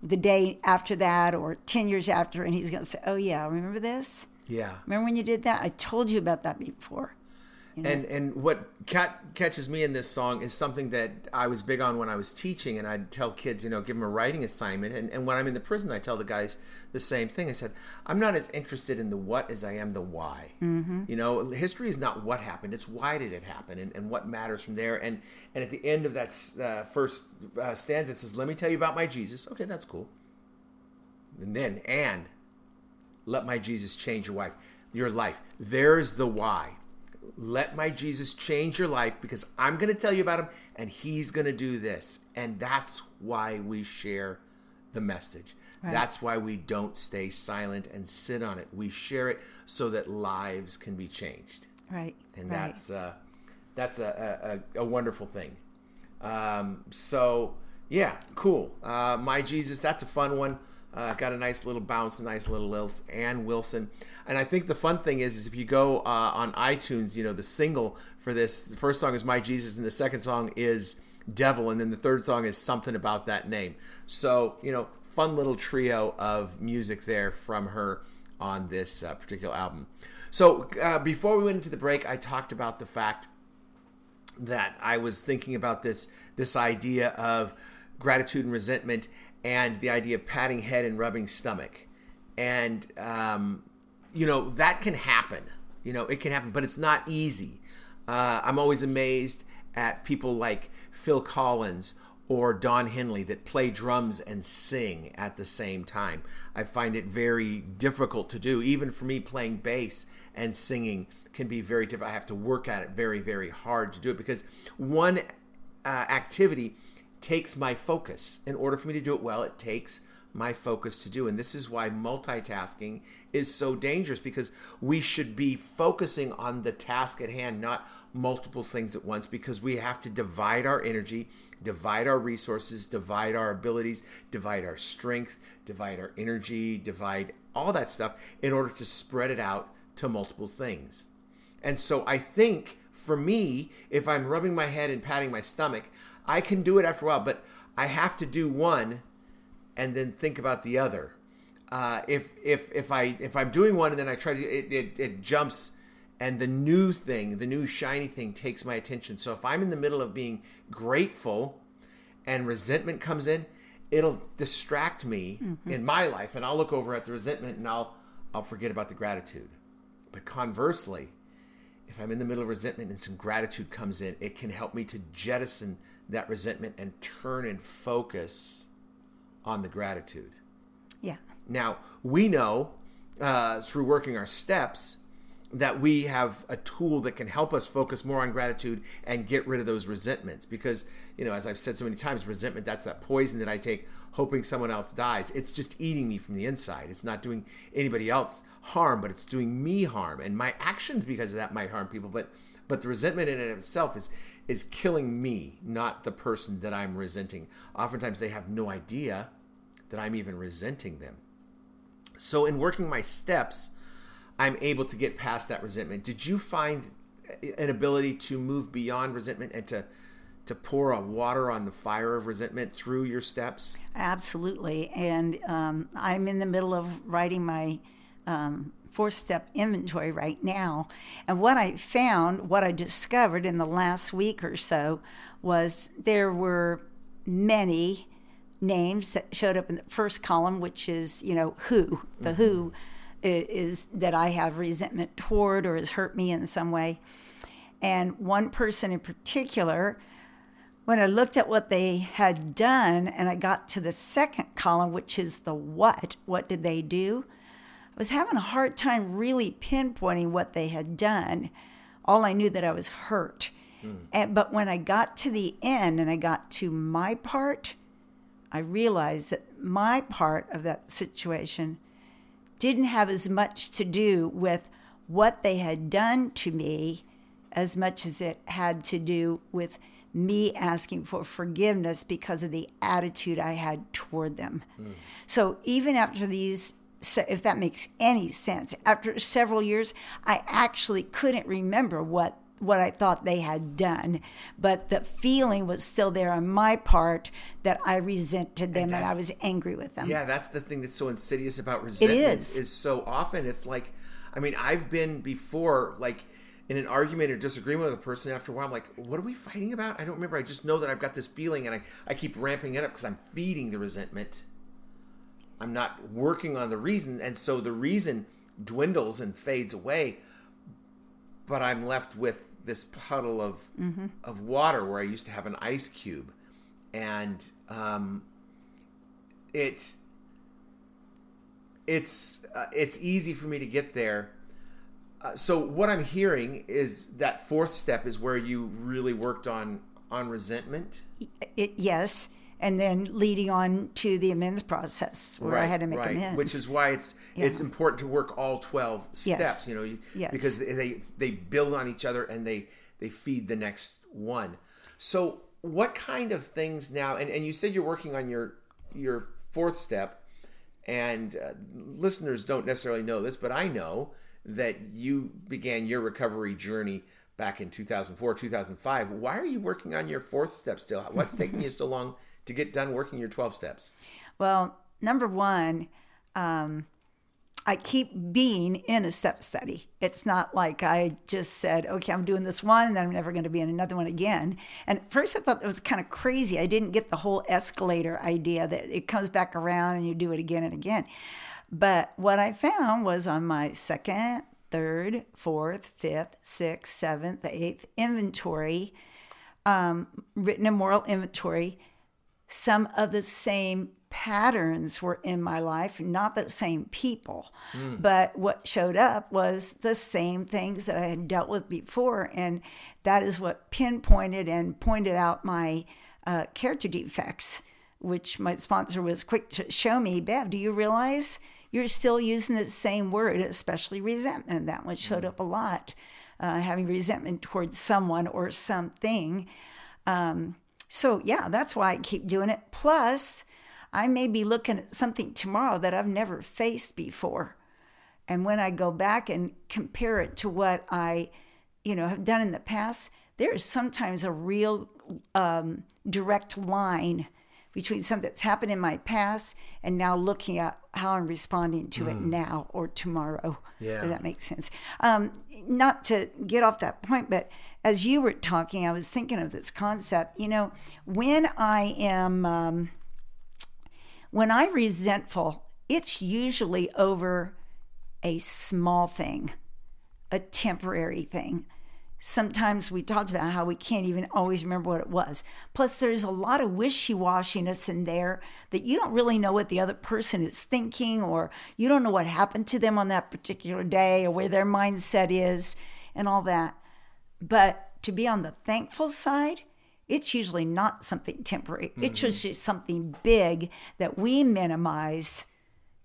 [0.03, 3.47] the day after that or ten years after, and he's going to say, "Oh yeah,
[3.47, 4.27] remember this?
[4.49, 4.73] yeah.
[4.85, 5.63] Remember when you did that?
[5.63, 7.15] I told you about that before."
[7.83, 11.81] And and what cat catches me in this song is something that I was big
[11.81, 14.45] on when I was teaching, and I'd tell kids, you know, give them a writing
[14.45, 14.95] assignment.
[14.95, 16.57] And, and when I'm in the prison, I tell the guys
[16.93, 17.49] the same thing.
[17.49, 17.73] I said,
[18.07, 20.53] I'm not as interested in the what as I am the why.
[20.63, 21.05] Mm-hmm.
[21.09, 24.29] You know, history is not what happened; it's why did it happen, and, and what
[24.29, 24.97] matters from there.
[24.97, 25.21] And
[25.55, 26.33] and at the end of that
[26.63, 27.25] uh, first
[27.61, 30.09] uh, stanza, it says, "Let me tell you about my Jesus." Okay, that's cool.
[31.41, 32.27] And then and
[33.27, 34.55] let my Jesus change your life,
[34.93, 35.41] your life.
[35.59, 36.77] There's the why
[37.37, 40.91] let my Jesus change your life because I'm going to tell you about him and
[40.91, 42.21] he's going to do this.
[42.35, 44.39] And that's why we share
[44.93, 45.57] the message.
[45.83, 45.93] Right.
[45.93, 48.69] That's why we don't stay silent and sit on it.
[48.73, 51.67] We share it so that lives can be changed.
[51.91, 52.15] Right.
[52.37, 52.57] And right.
[52.57, 53.13] that's uh,
[53.75, 55.57] that's a, a, a wonderful thing.
[56.23, 57.55] Um, so
[57.89, 58.75] yeah, cool.
[58.83, 60.59] Uh, my Jesus, that's a fun one.
[60.95, 63.03] Uh, got a nice little bounce, a nice little lilt.
[63.13, 63.91] Ann Wilson,
[64.27, 67.25] and I think the fun thing is, is if you go uh, on iTunes, you
[67.25, 70.53] know the single for this, the first song is My Jesus, and the second song
[70.55, 71.01] is
[71.33, 73.75] Devil, and then the third song is something about that name.
[74.07, 78.03] So you know, fun little trio of music there from her
[78.41, 79.87] on this uh, particular album.
[80.31, 83.29] So uh, before we went into the break, I talked about the fact
[84.39, 87.55] that I was thinking about this this idea of
[87.99, 89.09] gratitude and resentment
[89.45, 91.87] and the idea of patting head and rubbing stomach.
[92.37, 93.63] And um,
[94.13, 95.45] you know that can happen.
[95.83, 97.61] You know it can happen but it's not easy.
[98.07, 101.95] Uh, i'm always amazed at people like phil collins
[102.29, 106.23] or don henley that play drums and sing at the same time.
[106.55, 108.63] I find it very difficult to do.
[108.63, 112.69] Even for me playing bass and singing can be very difficult i have to work
[112.69, 114.45] at it very very hard to do it because
[114.77, 115.21] one
[115.85, 116.77] uh, activity
[117.25, 118.41] takes my focus.
[118.47, 120.01] In order for me to do it well, it takes
[120.35, 121.27] my focus to do.
[121.27, 123.01] And this is why multitasking
[123.33, 128.63] is so dangerous because we should be focusing on the task at hand, not multiple
[128.63, 131.29] things at once, because we have to divide our energy,
[131.63, 137.89] divide our resources, divide our abilities, divide our strength, divide our energy, divide all that
[137.89, 141.07] stuff in order to spread it out to multiple things.
[141.63, 145.91] And so I think for me, if I'm rubbing my head and patting my stomach,
[146.27, 147.45] I can do it after a while, but
[147.77, 149.03] I have to do one
[149.77, 151.13] and then think about the other.
[151.71, 154.73] Uh, if if if I if I'm doing one and then I try to it,
[154.73, 155.73] it, it jumps
[156.21, 159.17] and the new thing, the new shiny thing takes my attention.
[159.17, 161.61] So if I'm in the middle of being grateful
[162.27, 163.47] and resentment comes in,
[163.91, 167.95] it'll distract me in my life and I'll look over at the resentment and I'll
[168.35, 169.49] I'll forget about the gratitude.
[170.13, 171.09] But conversely,
[171.89, 174.75] if I'm in the middle of resentment and some gratitude comes in, it can help
[174.75, 178.67] me to jettison that resentment and turn and focus
[179.45, 180.33] on the gratitude.
[181.01, 181.17] Yeah.
[181.49, 182.71] Now, we know
[183.21, 184.99] uh, through working our steps
[185.53, 189.47] that we have a tool that can help us focus more on gratitude and get
[189.47, 190.45] rid of those resentments.
[190.45, 190.85] Because,
[191.17, 193.87] you know, as I've said so many times, resentment, that's that poison that I take
[194.13, 195.31] hoping someone else dies.
[195.31, 196.87] It's just eating me from the inside.
[196.91, 200.21] It's not doing anybody else harm, but it's doing me harm.
[200.21, 202.09] And my actions because of that might harm people.
[202.09, 202.31] But
[202.67, 204.09] but the resentment in and of itself is
[204.47, 207.49] is killing me, not the person that I'm resenting.
[207.75, 209.31] Oftentimes they have no idea
[209.91, 211.17] that I'm even resenting them.
[212.17, 213.71] So in working my steps,
[214.39, 216.05] I'm able to get past that resentment.
[216.05, 216.89] Did you find
[217.59, 219.85] an ability to move beyond resentment and to
[220.47, 223.79] to pour a water on the fire of resentment through your steps?
[223.97, 224.91] Absolutely.
[224.91, 227.79] And um, I'm in the middle of writing my
[228.27, 230.87] um, four step inventory right now.
[231.27, 235.01] And what I found, what I discovered in the last week or so,
[235.43, 236.81] was there were
[237.27, 238.07] many
[238.61, 242.73] names that showed up in the first column, which is, you know, who, the who
[243.25, 243.27] mm-hmm.
[243.27, 247.01] i- is that I have resentment toward or has hurt me in some way.
[247.83, 249.99] And one person in particular,
[250.85, 254.93] when I looked at what they had done and I got to the second column,
[254.93, 257.25] which is the what, what did they do?
[257.95, 261.51] I was having a hard time really pinpointing what they had done.
[262.05, 263.51] All I knew that I was hurt.
[263.83, 263.95] Hmm.
[264.13, 267.75] And, but when I got to the end and I got to my part,
[268.51, 271.79] I realized that my part of that situation
[272.59, 274.71] didn't have as much to do with
[275.07, 277.05] what they had done to me
[277.53, 279.79] as much as it had to do with
[280.13, 284.65] me asking for forgiveness because of the attitude I had toward them.
[284.77, 284.93] Hmm.
[285.27, 291.03] So even after these, se- if that makes any sense, after several years, I actually
[291.05, 294.21] couldn't remember what what I thought they had done,
[294.59, 297.31] but the feeling was still there on my part
[297.63, 300.09] that I resented them and, I was angry with them.
[300.09, 302.41] Yeah, that's the thing that's so insidious about resentment.
[302.41, 302.57] is.
[302.57, 303.93] Is so often it's like,
[304.35, 306.25] I mean, I've been before like
[306.69, 308.33] in an argument or disagreement with a person.
[308.33, 310.01] After a while, I'm like, what are we fighting about?
[310.01, 310.37] I don't remember.
[310.37, 312.91] I just know that I've got this feeling, and I I keep ramping it up
[312.91, 314.45] because I'm feeding the resentment.
[315.65, 318.27] I'm not working on the reason, and so the reason
[318.63, 320.19] dwindles and fades away.
[321.47, 323.71] But I'm left with this puddle of
[324.23, 326.33] of water where I used to have an ice cube,
[326.93, 328.23] and um,
[329.55, 329.93] it
[331.87, 334.31] it's uh, it's easy for me to get there
[335.23, 339.81] Uh, so what I'm hearing is that fourth step is where you really worked on
[340.11, 341.03] on resentment.
[341.57, 342.29] It, yes,
[342.61, 346.37] and then leading on to the amends process where I had to make amends.
[346.37, 349.41] Which is why it's it's important to work all twelve steps.
[349.41, 349.69] Yes.
[349.69, 350.31] You know, Yes.
[350.33, 352.69] because they, they they build on each other and they
[353.01, 354.57] they feed the next one.
[354.99, 357.17] So what kind of things now?
[357.17, 358.55] And and you said you're working on your
[358.95, 360.23] your fourth step,
[360.87, 364.11] and uh, listeners don't necessarily know this, but I know
[364.45, 367.03] that you began your recovery journey
[367.37, 371.63] back in 2004 2005 why are you working on your fourth step still what's taking
[371.63, 372.15] you so long
[372.47, 373.95] to get done working your 12 steps
[374.39, 375.89] Well, number one,
[376.35, 376.87] um,
[377.67, 379.89] I keep being in a step study.
[380.01, 383.33] It's not like I just said, okay, I'm doing this one and then I'm never
[383.33, 384.59] going to be in another one again.
[384.87, 386.59] And at first I thought it was kind of crazy.
[386.59, 390.33] I didn't get the whole escalator idea that it comes back around and you do
[390.33, 391.07] it again and again.
[391.73, 394.43] But what I found was on my second,
[394.75, 398.93] third, fourth, fifth, sixth, seventh, eighth inventory,
[399.65, 401.79] um, written and moral inventory,
[402.49, 407.53] some of the same patterns were in my life, not the same people.
[408.01, 412.31] But what showed up was the same things that I had dealt with before.
[412.35, 412.61] And
[413.05, 415.85] that is what pinpointed and pointed out my
[416.27, 417.63] uh, character defects,
[418.01, 420.21] which my sponsor was quick to show me.
[420.21, 421.39] Bev, do you realize
[421.75, 424.67] you're still using the same word, especially resentment?
[424.67, 425.93] That one showed up a lot,
[426.39, 429.49] uh, having resentment towards someone or something.
[430.07, 430.55] Um,
[430.87, 432.61] so yeah, that's why I keep doing it.
[432.71, 433.43] Plus,
[433.93, 437.57] I may be looking at something tomorrow that I've never faced before.
[438.29, 441.31] And when I go back and compare it to what I,
[441.83, 444.89] you know, have done in the past, there is sometimes a real
[445.35, 447.27] um, direct line
[447.75, 452.09] between something that's happened in my past and now looking at how I'm responding to
[452.09, 453.59] it now or tomorrow.
[453.81, 454.03] Yeah.
[454.03, 454.71] If that makes sense.
[455.01, 455.33] Um,
[455.67, 457.51] not to get off that point, but
[457.83, 460.39] as you were talking, I was thinking of this concept.
[460.39, 460.73] You know,
[461.05, 462.91] when I am, um,
[464.31, 467.55] when I'm resentful, it's usually over
[468.23, 469.51] a small thing,
[470.31, 471.67] a temporary thing.
[472.27, 475.45] Sometimes we talked about how we can't even always remember what it was.
[475.75, 479.69] Plus, there's a lot of wishy washiness in there that you don't really know what
[479.69, 483.31] the other person is thinking, or you don't know what happened to them on that
[483.31, 485.77] particular day, or where their mindset is,
[486.15, 486.75] and all that.
[487.43, 489.61] But to be on the thankful side,
[490.09, 491.93] it's usually not something temporary.
[492.01, 495.45] It's just something big that we minimize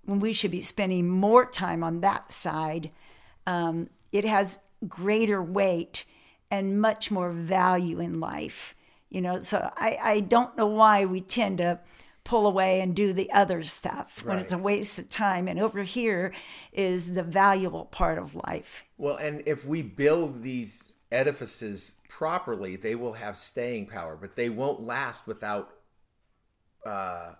[0.03, 2.91] when we should be spending more time on that side.
[3.47, 6.05] Um, it has greater weight
[6.51, 8.75] and much more value in life.
[9.09, 11.79] You know, so I, I don't know why we tend to
[12.23, 15.47] pull away and do the other stuff when it's a waste of time.
[15.47, 16.31] And over here
[16.71, 18.83] is the valuable part of life.
[18.97, 24.49] Well, and if we build these edifices properly, they will have staying power, but they
[24.49, 25.71] won't last without
[26.85, 27.31] uh,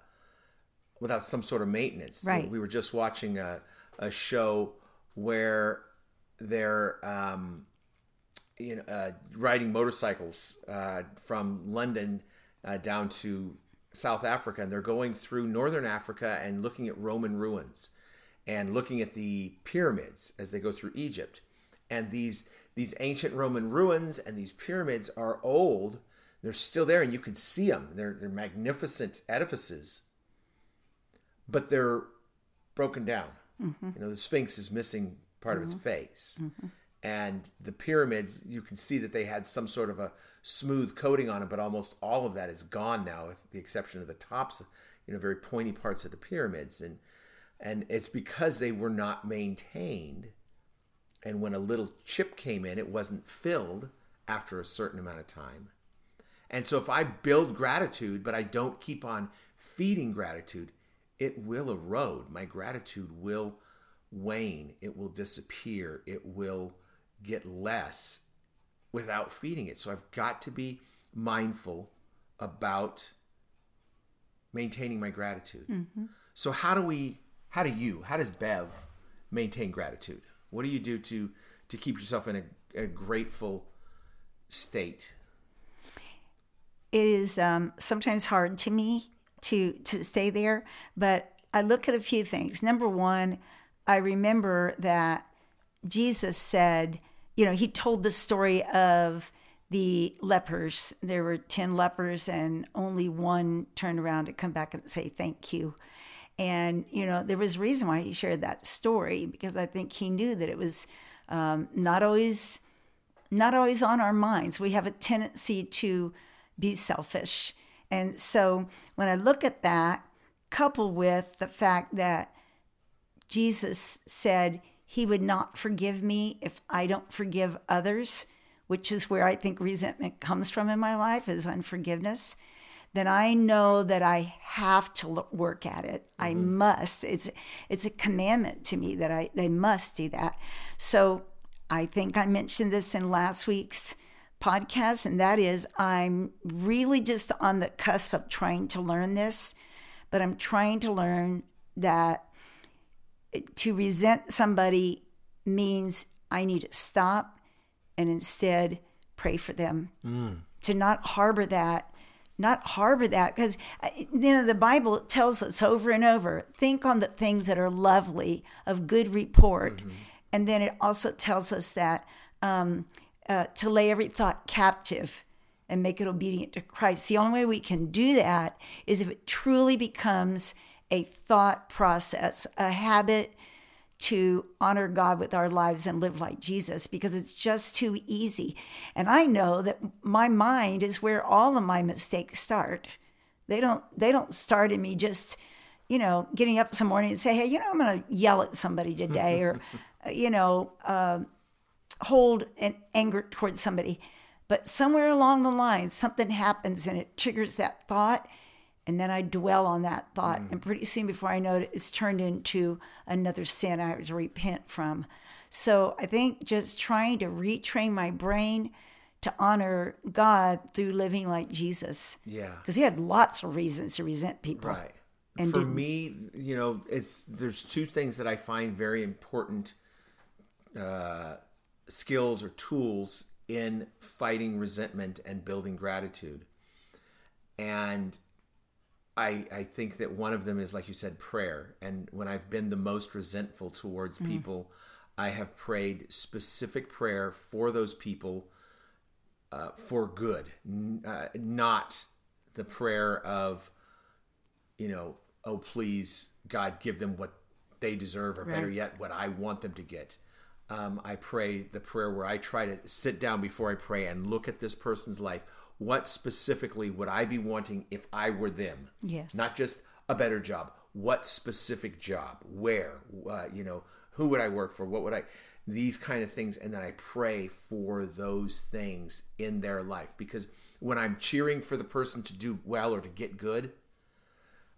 [1.00, 2.24] without some sort of maintenance.
[2.26, 2.50] Right.
[2.50, 3.62] We were just watching a,
[4.00, 4.74] a show
[5.14, 5.82] where
[6.42, 7.66] they're um,
[8.58, 12.22] you know uh, riding motorcycles uh, from London
[12.64, 13.56] uh, down to
[13.94, 17.90] South Africa, and they're going through northern Africa and looking at Roman ruins
[18.46, 21.42] and looking at the pyramids as they go through Egypt.
[21.90, 26.00] And these these ancient Roman ruins and these pyramids are old.
[26.42, 27.90] They're still there, and you can see them.
[27.96, 30.02] They're they're magnificent edifices,
[31.48, 32.04] but they're
[32.76, 33.30] broken down.
[33.96, 35.84] You know, the Sphinx is missing part of its mm-hmm.
[35.84, 36.68] face, mm-hmm.
[37.04, 38.44] and the pyramids.
[38.48, 41.60] You can see that they had some sort of a smooth coating on them, but
[41.60, 44.62] almost all of that is gone now, with the exception of the tops.
[45.08, 47.00] You know, very pointy parts of the pyramids, and
[47.60, 50.28] and it's because they were not maintained.
[51.24, 53.90] And when a little chip came in it wasn't filled
[54.26, 55.70] after a certain amount of time.
[56.50, 60.72] And so if i build gratitude but i don't keep on feeding gratitude
[61.20, 62.30] it will erode.
[62.30, 63.60] My gratitude will
[64.12, 66.74] wane it will disappear it will
[67.24, 68.20] get less
[68.92, 69.78] without feeding it.
[69.78, 70.82] So i've got to be
[71.14, 71.90] mindful
[72.40, 73.12] about
[74.54, 75.86] maintaining my gratitude.
[76.34, 77.20] So how do we
[77.50, 78.68] how do you how does bev
[79.32, 80.22] maintain gratitude?
[80.50, 81.30] What do you do to
[81.68, 82.44] to keep yourself in a,
[82.84, 83.66] a grateful
[84.48, 85.14] state?
[86.92, 90.66] It is um, sometimes hard to me to to stay there
[90.98, 92.62] but i look at a few things.
[92.62, 93.38] Number one
[93.90, 95.26] i remember that
[95.88, 97.00] jesus said
[97.36, 99.32] you know he told the story of
[99.72, 104.90] the lepers there were 10 lepers and only one turned around to come back and
[104.90, 105.76] say thank you
[106.38, 109.92] and you know there was a reason why he shared that story because i think
[109.92, 110.88] he knew that it was
[111.28, 112.62] um, not always
[113.32, 114.60] not always on our minds.
[114.60, 116.14] We have a tendency to
[116.58, 117.54] be selfish.
[117.92, 120.06] And so when I look at that,
[120.50, 122.34] coupled with the fact that
[123.30, 128.26] Jesus said he would not forgive me if I don't forgive others,
[128.68, 132.36] which is where I think resentment comes from in my life is unforgiveness,
[132.94, 136.08] then I know that I have to lo- work at it.
[136.18, 136.58] I mm-hmm.
[136.58, 137.04] must.
[137.04, 137.30] It's
[137.70, 140.36] it's a commandment to me that I they must do that.
[140.78, 141.24] So
[141.70, 143.96] I think I mentioned this in last week's
[144.42, 149.54] podcast, and that is I'm really just on the cusp of trying to learn this,
[150.10, 151.44] but I'm trying to learn
[151.78, 152.26] that
[153.56, 155.04] to resent somebody
[155.46, 157.38] means I need to stop
[157.98, 158.80] and instead
[159.16, 159.90] pray for them.
[160.62, 161.92] To not harbor that,
[162.38, 163.58] not harbor that, because
[163.94, 167.70] you know the Bible tells us over and over: think on the things that are
[167.70, 169.82] lovely, of good report,
[170.32, 172.06] and then it also tells us that
[172.42, 172.86] um,
[173.28, 175.24] uh, to lay every thought captive
[175.68, 177.08] and make it obedient to Christ.
[177.08, 180.56] The only way we can do that is if it truly becomes
[180.92, 183.34] a thought process, a habit
[184.00, 188.56] to honor God with our lives and live like Jesus because it's just too easy.
[188.96, 192.88] And I know that my mind is where all of my mistakes start.
[193.48, 195.38] They don't they don't start in me just,
[195.90, 198.42] you know, getting up some morning and say, "Hey, you know, I'm going to yell
[198.42, 199.56] at somebody today," or,
[200.12, 201.20] you know, uh,
[202.02, 204.00] hold an anger towards somebody.
[204.48, 208.28] But somewhere along the line, something happens and it triggers that thought.
[208.90, 210.42] And then I dwell on that thought.
[210.50, 214.16] And pretty soon, before I know it, it's turned into another sin I have to
[214.16, 215.06] repent from.
[215.52, 218.72] So I think just trying to retrain my brain
[219.22, 222.18] to honor God through living like Jesus.
[222.26, 222.56] Yeah.
[222.60, 224.72] Because he had lots of reasons to resent people.
[224.72, 224.96] Right.
[225.38, 225.76] And For didn't.
[225.76, 229.76] me, you know, it's there's two things that I find very important
[230.76, 231.36] uh,
[231.88, 236.46] skills or tools in fighting resentment and building gratitude.
[237.60, 238.18] And
[239.20, 241.76] I I think that one of them is like you said prayer.
[241.82, 244.72] And when I've been the most resentful towards people,
[245.18, 248.48] I have prayed specific prayer for those people
[249.52, 252.06] uh, for good, N- uh, not
[252.54, 253.70] the prayer of
[254.78, 257.34] you know, oh please, God, give them what
[257.82, 260.18] they deserve, or better yet, what I want them to get.
[260.70, 264.26] Um, I pray the prayer where I try to sit down before I pray and
[264.28, 265.44] look at this person's life.
[265.80, 268.90] What specifically would I be wanting if I were them?
[269.02, 269.34] Yes.
[269.34, 270.72] Not just a better job.
[270.94, 272.44] What specific job?
[272.44, 273.00] Where?
[273.30, 274.86] Uh, you know, who would I work for?
[274.86, 275.24] What would I?
[275.66, 280.48] These kind of things, and then I pray for those things in their life because
[280.80, 283.72] when I'm cheering for the person to do well or to get good,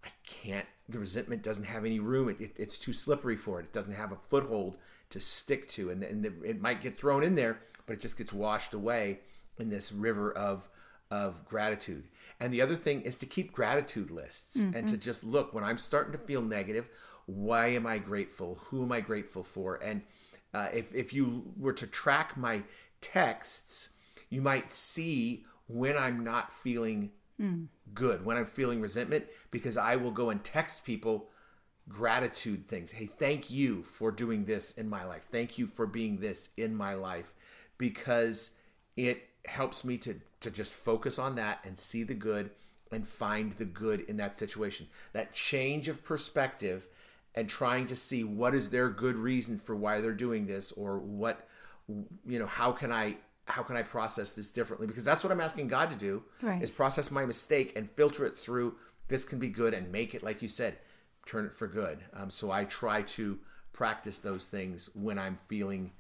[0.04, 0.68] I can't.
[0.90, 2.30] The resentment doesn't have any room.
[2.30, 3.66] It, it, it's too slippery for it.
[3.66, 4.78] It doesn't have a foothold
[5.10, 8.34] to stick to, and, and it might get thrown in there, but it just gets
[8.34, 9.20] washed away
[9.58, 10.70] in this river of
[11.12, 12.08] of gratitude.
[12.40, 15.78] And the other thing is to keep gratitude lists and to just look when I'm
[15.78, 16.90] starting to feel negative.
[17.28, 18.56] Why am I grateful?
[18.70, 19.76] Who am I grateful for?
[19.76, 20.02] And
[20.54, 22.64] uh, if if you were to track my
[23.02, 23.90] texts,
[24.30, 27.12] you might see when I'm not feeling
[27.94, 31.30] good, when I'm feeling resentment, because I will go and text people
[31.90, 32.92] gratitude things.
[32.92, 35.28] Hey, thank you for doing this in my life.
[35.32, 37.34] Thank you for being this in my life
[37.78, 38.58] because
[38.96, 42.50] it helps me to to just focus on that and see the good
[42.92, 44.88] and find the good in that situation.
[45.14, 46.88] That change of perspective
[47.36, 51.00] and trying to see what is their good reason for why they're doing this or
[51.00, 51.48] what
[51.88, 54.88] you know, how can I how can I process this differently?
[54.88, 56.62] Because that's what I'm asking God to do Right.
[56.62, 58.76] is process my mistake and filter it through
[59.08, 60.78] this can be good and make it like you said,
[61.26, 62.00] turn it for good.
[62.14, 63.40] Um, so I try to
[63.74, 65.92] practice those things when I'm feeling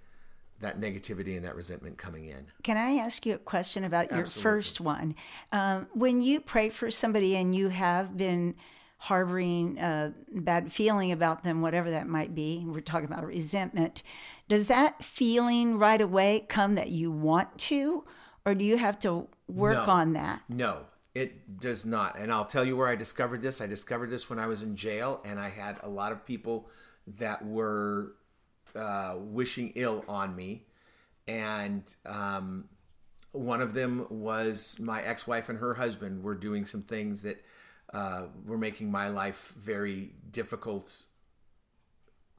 [0.61, 2.45] that negativity and that resentment coming in.
[2.63, 4.43] Can I ask you a question about your Absolutely.
[4.43, 5.15] first one?
[5.51, 8.55] Um, when you pray for somebody and you have been
[8.97, 14.03] harboring a bad feeling about them, whatever that might be, we're talking about resentment,
[14.47, 18.03] does that feeling right away come that you want to,
[18.45, 19.91] or do you have to work No.
[19.93, 20.43] on that?
[20.47, 20.81] No,
[21.15, 22.17] it does not.
[22.19, 23.59] And I'll tell you where I discovered this.
[23.59, 26.69] I discovered this when I was in jail, and I had a lot of people
[27.17, 28.13] that were
[28.75, 30.65] uh, wishing ill on me.
[31.27, 32.65] And um,
[33.31, 37.43] one of them was my ex wife and her husband were doing some things that
[37.93, 41.03] uh, were making my life very difficult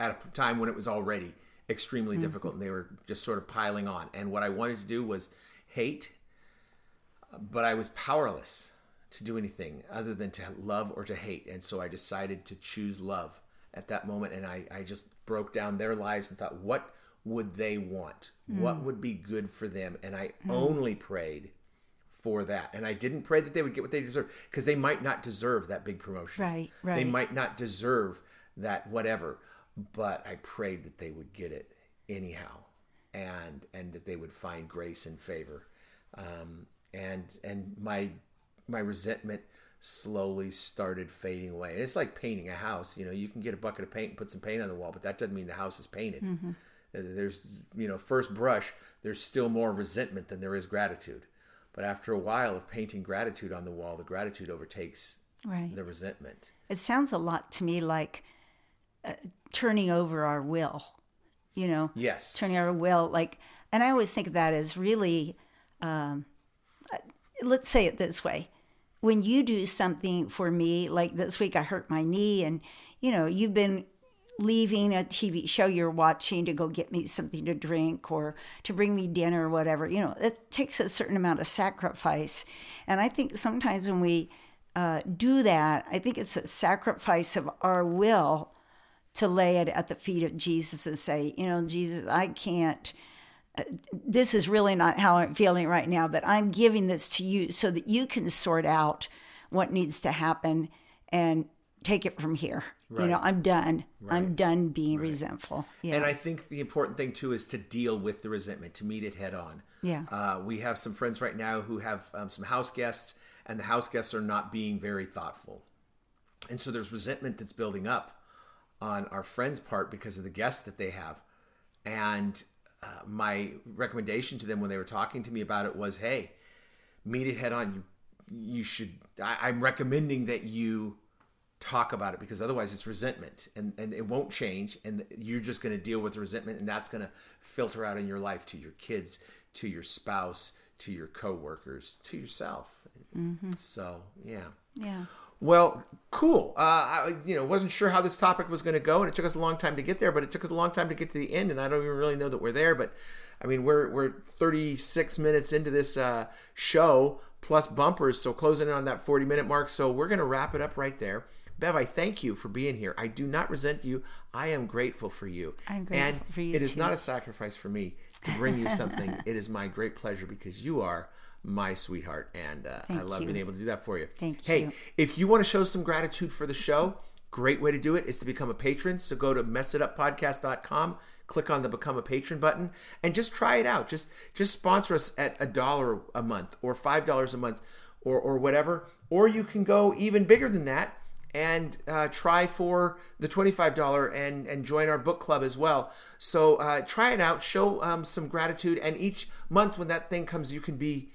[0.00, 1.34] at a time when it was already
[1.68, 4.08] extremely difficult and they were just sort of piling on.
[4.12, 5.30] And what I wanted to do was
[5.68, 6.12] hate
[7.38, 8.72] but I was powerless
[9.12, 11.46] to do anything other than to love or to hate.
[11.46, 13.40] And so I decided to choose love
[13.74, 14.32] at that moment.
[14.32, 16.94] And I, I just broke down their lives and thought, what
[17.24, 18.32] would they want?
[18.46, 19.96] What would be good for them?
[20.02, 21.50] And I only prayed
[22.10, 22.70] for that.
[22.74, 25.22] And I didn't pray that they would get what they deserve because they might not
[25.22, 26.44] deserve that big promotion.
[26.44, 28.20] Right, They might not deserve
[28.56, 29.38] that whatever,
[29.92, 31.72] but I prayed that they would get it
[32.08, 32.58] anyhow
[33.14, 35.66] and and that they would find grace and favor.
[36.16, 38.10] Um, and and my
[38.68, 39.42] my resentment
[39.84, 41.74] slowly started fading away.
[41.74, 42.96] It's like painting a house.
[42.96, 44.76] You know, you can get a bucket of paint and put some paint on the
[44.76, 46.22] wall, but that doesn't mean the house is painted.
[46.24, 47.44] Uh, There's,
[47.76, 48.72] you know, first brush,
[49.02, 51.22] there's still more resentment than there is gratitude.
[51.72, 55.74] But after a while of painting gratitude on the wall, the gratitude overtakes Right.
[55.74, 56.52] the resentment.
[56.68, 58.22] It sounds a lot to me like
[59.04, 59.14] uh,
[59.52, 60.80] turning over our will,
[61.56, 61.90] you know?
[61.96, 62.34] Yes.
[62.34, 63.38] Turning our will, like,
[63.72, 65.36] and I always think of that as really,
[65.80, 66.24] um,
[66.92, 66.98] uh,
[67.42, 68.48] let's say it this way.
[69.02, 72.60] When you do something for me, like this week I hurt my knee, and,
[73.00, 73.84] you know, you've been
[74.38, 78.72] leaving a TV show you're watching to go get me something to drink or to
[78.72, 82.44] bring me dinner or whatever, you know, it takes a certain amount of sacrifice.
[82.86, 84.30] And I think sometimes when we
[84.74, 88.52] uh, do that, I think it's a sacrifice of our will
[89.14, 92.92] to lay it at the feet of Jesus and say, you know, Jesus, I can't.
[93.92, 97.52] This is really not how I'm feeling right now, but I'm giving this to you
[97.52, 99.08] so that you can sort out
[99.50, 100.68] what needs to happen
[101.10, 101.46] and
[101.82, 102.64] take it from here.
[102.98, 103.84] You know, I'm done.
[104.08, 105.66] I'm done being resentful.
[105.80, 105.96] Yeah.
[105.96, 109.02] And I think the important thing too is to deal with the resentment, to meet
[109.02, 109.62] it head on.
[109.82, 110.04] Yeah.
[110.10, 113.14] Uh, we have some friends right now who have um, some house guests,
[113.46, 115.62] and the house guests are not being very thoughtful.
[116.50, 118.20] And so there's resentment that's building up
[118.80, 121.20] on our friend's part because of the guests that they have.
[121.86, 122.42] And
[122.82, 126.32] uh, my recommendation to them when they were talking to me about it was, hey,
[127.04, 127.74] meet it head on.
[127.74, 127.84] You
[128.34, 128.90] you should.
[129.22, 130.96] I, I'm recommending that you
[131.60, 135.62] talk about it because otherwise it's resentment and, and it won't change and you're just
[135.62, 137.10] going to deal with the resentment and that's going to
[137.40, 139.20] filter out in your life to your kids
[139.52, 142.78] to your spouse to your coworkers to yourself
[143.56, 144.40] so yeah
[144.74, 145.04] yeah.
[145.42, 145.82] Well,
[146.12, 146.54] cool.
[146.56, 149.14] Uh, I, you know, wasn't sure how this topic was going to go, and it
[149.14, 150.12] took us a long time to get there.
[150.12, 151.82] But it took us a long time to get to the end, and I don't
[151.82, 152.74] even really know that we're there.
[152.74, 152.94] But
[153.42, 158.74] I mean, we're we're 36 minutes into this uh, show plus bumpers, so closing in
[158.74, 159.68] on that 40 minute mark.
[159.68, 161.26] So we're going to wrap it up right there.
[161.58, 162.94] Bev, I thank you for being here.
[162.96, 164.02] I do not resent you.
[164.32, 165.54] I am grateful for you.
[165.68, 166.80] I'm grateful and for you, It is too.
[166.80, 167.94] not a sacrifice for me
[168.24, 169.16] to bring you something.
[169.26, 171.08] it is my great pleasure because you are
[171.44, 173.26] my sweetheart, and uh, I love you.
[173.26, 174.06] being able to do that for you.
[174.06, 174.72] Thank hey, you.
[174.96, 176.98] if you want to show some gratitude for the show,
[177.30, 179.00] great way to do it is to become a patron.
[179.00, 180.96] So go to messituppodcast.com,
[181.26, 182.70] click on the become a patron button,
[183.02, 183.88] and just try it out.
[183.88, 187.60] Just just sponsor us at a dollar a month or five dollars a month
[188.02, 188.86] or or whatever.
[189.10, 190.96] Or you can go even bigger than that
[191.34, 195.90] and uh, try for the $25 and, and join our book club as well.
[196.18, 200.26] So uh, try it out, show um, some gratitude, and each month when that thing
[200.26, 201.08] comes, you can be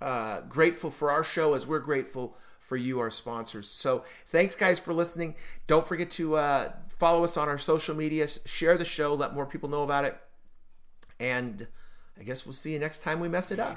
[0.00, 3.68] uh, grateful for our show as we're grateful for you, our sponsors.
[3.68, 5.34] So thanks, guys, for listening.
[5.66, 9.46] Don't forget to uh, follow us on our social medias, share the show, let more
[9.46, 10.16] people know about it.
[11.18, 11.66] And
[12.18, 13.76] I guess we'll see you next time we mess it up.